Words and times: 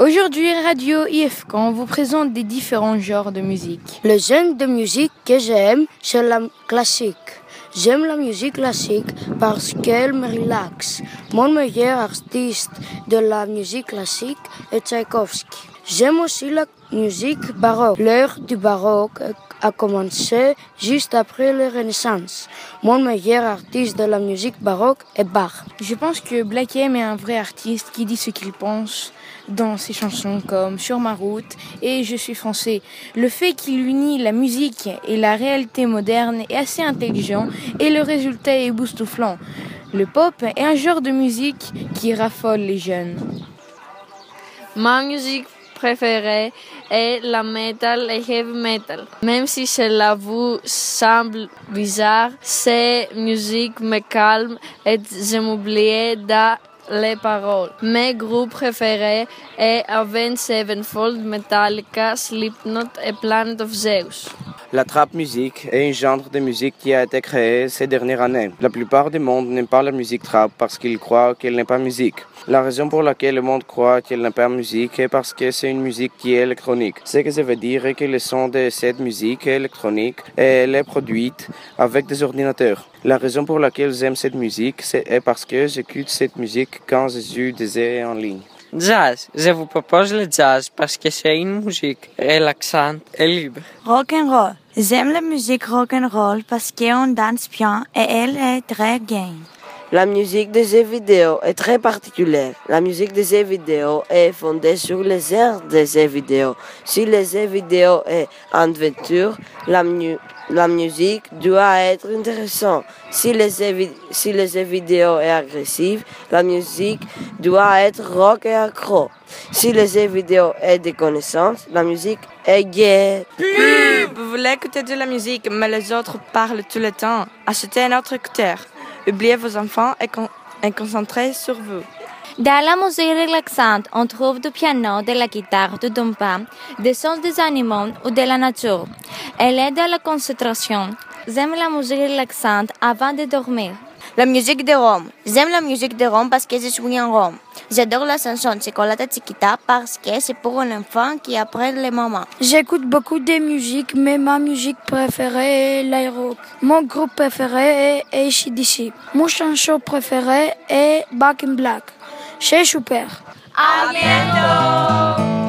Aujourd'hui, 0.00 0.50
Radio 0.64 1.06
IFCAN 1.06 1.72
vous 1.72 1.84
présente 1.84 2.32
des 2.32 2.42
différents 2.42 2.98
genres 2.98 3.32
de 3.32 3.42
musique. 3.42 4.00
Le 4.02 4.16
genre 4.16 4.54
de 4.54 4.64
musique 4.64 5.12
que 5.26 5.38
j'aime, 5.38 5.84
c'est 6.00 6.26
la 6.26 6.40
classique. 6.66 7.30
J'aime 7.76 8.06
la 8.06 8.16
musique 8.16 8.54
classique 8.54 9.12
parce 9.38 9.74
qu'elle 9.74 10.14
me 10.14 10.26
relaxe. 10.26 11.02
Mon 11.34 11.52
meilleur 11.52 11.98
artiste 11.98 12.70
de 13.08 13.18
la 13.18 13.44
musique 13.44 13.88
classique 13.88 14.38
est 14.72 14.86
Tchaïkovski. 14.86 15.69
J'aime 15.86 16.20
aussi 16.20 16.50
la 16.50 16.66
musique 16.92 17.52
baroque. 17.52 17.98
L'heure 17.98 18.38
du 18.38 18.56
baroque 18.56 19.20
a 19.62 19.72
commencé 19.72 20.54
juste 20.78 21.14
après 21.14 21.52
la 21.52 21.68
Renaissance. 21.68 22.48
Mon 22.82 22.98
meilleur 23.00 23.44
artiste 23.44 23.98
de 23.98 24.04
la 24.04 24.18
musique 24.18 24.60
baroque 24.60 25.00
est 25.16 25.24
Bach. 25.24 25.64
Je 25.80 25.94
pense 25.94 26.20
que 26.20 26.42
Black 26.42 26.76
M 26.76 26.96
est 26.96 27.02
un 27.02 27.16
vrai 27.16 27.38
artiste 27.38 27.90
qui 27.92 28.04
dit 28.04 28.16
ce 28.16 28.30
qu'il 28.30 28.52
pense 28.52 29.12
dans 29.48 29.76
ses 29.76 29.92
chansons 29.92 30.40
comme 30.46 30.78
Sur 30.78 30.98
ma 30.98 31.14
route 31.14 31.56
et 31.82 32.04
Je 32.04 32.16
suis 32.16 32.34
français. 32.34 32.82
Le 33.16 33.28
fait 33.28 33.54
qu'il 33.54 33.80
unit 33.80 34.22
la 34.22 34.32
musique 34.32 34.88
et 35.06 35.16
la 35.16 35.36
réalité 35.36 35.86
moderne 35.86 36.44
est 36.48 36.56
assez 36.56 36.82
intelligent 36.82 37.48
et 37.78 37.90
le 37.90 38.02
résultat 38.02 38.54
est 38.56 38.66
époustouflant. 38.66 39.38
Le 39.92 40.06
pop 40.06 40.34
est 40.42 40.62
un 40.62 40.76
genre 40.76 41.00
de 41.00 41.10
musique 41.10 41.72
qui 41.94 42.14
raffole 42.14 42.60
les 42.60 42.78
jeunes. 42.78 43.16
Ma 44.76 45.02
musique 45.02 45.46
préférée 45.80 46.52
est 46.90 47.20
la 47.22 47.42
metal 47.42 48.10
et 48.10 48.22
heavy 48.30 48.52
metal. 48.52 49.06
Même 49.22 49.46
si 49.46 49.66
cela 49.66 50.14
vous 50.14 50.58
semble 50.64 51.48
bizarre, 51.68 52.30
ces 52.40 53.08
musiques 53.14 53.80
me 53.80 54.00
calment 54.00 54.58
et 54.84 54.98
je 54.98 55.38
m'oublie 55.38 56.16
dans 56.16 56.56
les 56.90 57.16
paroles. 57.16 57.70
Mes 57.82 58.14
groupes 58.14 58.50
préférés 58.50 59.26
est 59.56 59.84
Avenged 59.88 60.38
Sevenfold, 60.38 61.24
Metallica, 61.24 62.16
Slipknot 62.16 62.90
et 63.04 63.12
Planet 63.12 63.60
of 63.60 63.70
Zeus. 63.72 64.28
La 64.72 64.84
trap 64.84 65.14
musique 65.14 65.66
est 65.72 65.88
un 65.88 65.92
genre 65.92 66.30
de 66.32 66.38
musique 66.38 66.76
qui 66.78 66.94
a 66.94 67.02
été 67.02 67.20
créé 67.20 67.68
ces 67.68 67.88
dernières 67.88 68.20
années. 68.20 68.52
La 68.60 68.70
plupart 68.70 69.10
du 69.10 69.18
monde 69.18 69.48
n'aime 69.48 69.66
pas 69.66 69.82
la 69.82 69.90
musique 69.90 70.22
trap 70.22 70.52
parce 70.56 70.78
qu'ils 70.78 71.00
croient 71.00 71.34
qu'elle 71.34 71.56
n'est 71.56 71.64
pas 71.64 71.78
musique. 71.78 72.20
La 72.46 72.62
raison 72.62 72.88
pour 72.88 73.02
laquelle 73.02 73.34
le 73.34 73.42
monde 73.42 73.64
croit 73.64 74.00
qu'elle 74.00 74.22
n'est 74.22 74.30
pas 74.30 74.48
musique 74.48 75.00
est 75.00 75.08
parce 75.08 75.34
que 75.34 75.50
c'est 75.50 75.68
une 75.68 75.80
musique 75.80 76.12
qui 76.16 76.34
est 76.34 76.42
électronique. 76.42 76.98
Ce 77.04 77.18
que 77.18 77.32
ça 77.32 77.42
veut 77.42 77.56
dire 77.56 77.96
que 77.96 78.04
le 78.04 78.20
son 78.20 78.46
de 78.46 78.70
cette 78.70 79.00
musique 79.00 79.44
est 79.48 79.56
électronique 79.56 80.20
et 80.38 80.62
elle 80.62 80.76
est 80.76 80.84
produite 80.84 81.48
avec 81.76 82.06
des 82.06 82.22
ordinateurs. 82.22 82.86
La 83.02 83.18
raison 83.18 83.44
pour 83.44 83.58
laquelle 83.58 83.92
j'aime 83.92 84.14
cette 84.14 84.36
musique 84.36 84.84
est 84.94 85.20
parce 85.20 85.44
que 85.44 85.66
j'écoute 85.66 86.08
cette 86.08 86.36
musique 86.36 86.80
quand 86.86 87.08
je 87.08 87.18
joue 87.18 87.50
des 87.50 88.04
en 88.04 88.14
ligne. 88.14 88.42
Jazz. 88.76 89.28
Je 89.34 89.50
vous 89.50 89.66
propose 89.66 90.12
le 90.12 90.28
jazz 90.30 90.68
parce 90.68 90.96
que 90.96 91.10
c'est 91.10 91.36
une 91.36 91.60
musique 91.62 92.10
relaxante 92.18 93.02
et 93.18 93.26
libre. 93.26 93.60
Rock 93.84 94.12
and 94.12 94.30
roll. 94.30 94.54
J'aime 94.76 95.12
la 95.12 95.20
musique 95.20 95.64
rock 95.64 95.92
and 95.92 96.08
roll 96.08 96.44
parce 96.44 96.70
qu'on 96.70 97.08
danse 97.08 97.48
bien 97.50 97.84
et 97.94 98.06
elle 98.08 98.36
est 98.36 98.62
très 98.62 99.00
gain. 99.00 99.34
La 99.92 100.06
musique 100.06 100.52
des 100.52 100.64
jeux 100.64 100.84
vidéo 100.84 101.40
est 101.42 101.54
très 101.54 101.80
particulière. 101.80 102.54
La 102.68 102.80
musique 102.80 103.12
des 103.12 103.24
jeux 103.24 103.42
vidéo 103.42 104.04
est 104.08 104.30
fondée 104.30 104.76
sur 104.76 105.02
les 105.02 105.34
airs 105.34 105.60
des 105.62 105.84
jeux 105.84 106.06
vidéo. 106.06 106.54
Si 106.84 107.04
les 107.04 107.24
jeux 107.24 107.46
vidéo 107.46 108.02
est 108.06 108.28
aventure, 108.52 109.36
la, 109.66 109.82
la 110.50 110.68
musique 110.68 111.24
doit 111.32 111.78
être 111.78 112.06
intéressante. 112.14 112.84
Si 113.10 113.32
les, 113.32 113.50
si 114.10 114.32
les 114.32 114.64
vidéo 114.64 115.18
est 115.18 115.30
la 116.30 116.42
musique 116.42 117.00
doit 117.38 117.80
être 117.80 118.02
rock 118.02 118.46
et 118.46 118.54
accro. 118.54 119.10
Si 119.52 119.72
les 119.72 119.86
jeux 119.86 120.06
vidéo 120.06 120.52
est 120.60 120.78
des 120.78 120.92
connaissances, 120.92 121.66
la 121.70 121.82
musique 121.82 122.20
est 122.44 122.64
gay. 122.64 123.26
Vous 124.14 124.30
voulez 124.30 124.52
écouter 124.52 124.82
de 124.82 124.94
la 124.94 125.06
musique, 125.06 125.48
mais 125.50 125.68
les 125.68 125.92
autres 125.92 126.18
parlent 126.32 126.64
tout 126.64 126.80
le 126.80 126.92
temps. 126.92 127.26
Achetez 127.46 127.84
un 127.84 127.98
autre 127.98 128.14
écouteur. 128.14 128.58
Oubliez 129.06 129.36
vos 129.36 129.56
enfants 129.56 129.94
et, 130.00 130.08
con 130.08 130.28
et 130.62 130.72
concentrez 130.72 131.32
sur 131.32 131.54
vous. 131.54 131.82
Dans 132.40 132.64
la 132.64 132.74
musique 132.74 133.04
relaxante, 133.04 133.86
on 133.92 134.06
trouve 134.06 134.40
du 134.40 134.50
piano, 134.50 135.02
de 135.02 135.12
la 135.12 135.26
guitare, 135.26 135.78
du 135.78 135.90
dompa, 135.90 136.40
des 136.78 136.94
sons 136.94 137.18
des 137.22 137.38
animaux 137.38 137.88
ou 138.02 138.10
de 138.10 138.22
la 138.22 138.38
nature. 138.38 138.86
Elle 139.38 139.58
aide 139.58 139.78
à 139.78 139.86
la 139.86 139.98
concentration. 139.98 140.88
J'aime 141.28 141.54
la 141.54 141.68
musique 141.68 141.98
relaxante 142.00 142.70
avant 142.80 143.12
de 143.12 143.26
dormir. 143.26 143.72
La 144.16 144.24
musique 144.24 144.64
de 144.64 144.72
Rome. 144.72 145.10
J'aime 145.26 145.50
la 145.50 145.60
musique 145.60 145.98
de 145.98 146.06
Rome 146.06 146.30
parce 146.30 146.46
que 146.46 146.58
je 146.58 146.68
suis 146.68 146.98
en 146.98 147.12
Rome. 147.12 147.36
J'adore 147.70 148.06
la 148.06 148.16
chanson 148.16 148.58
Chocolate 148.58 149.12
Chiquita 149.12 149.58
parce 149.66 149.98
que 149.98 150.18
c'est 150.18 150.32
pour 150.34 150.60
un 150.60 150.78
enfant 150.78 151.18
qui 151.22 151.36
apprend 151.36 151.70
les 151.70 151.90
moments. 151.90 152.24
J'écoute 152.40 152.86
beaucoup 152.86 153.18
de 153.18 153.38
musique, 153.38 153.94
mais 153.94 154.16
ma 154.16 154.38
musique 154.38 154.78
préférée 154.86 155.80
est 155.80 155.82
l'aéro. 155.82 156.36
Mon 156.62 156.82
groupe 156.82 157.14
préféré 157.14 157.98
est 158.12 158.26
ACDC. 158.26 158.92
Mon 159.14 159.28
chanson 159.28 159.78
préféré 159.78 160.54
est 160.70 161.04
Back 161.12 161.44
in 161.44 161.52
Black. 161.52 161.84
C'est 162.40 162.64
super. 162.64 163.06
À 163.54 163.92
bientôt 163.92 165.39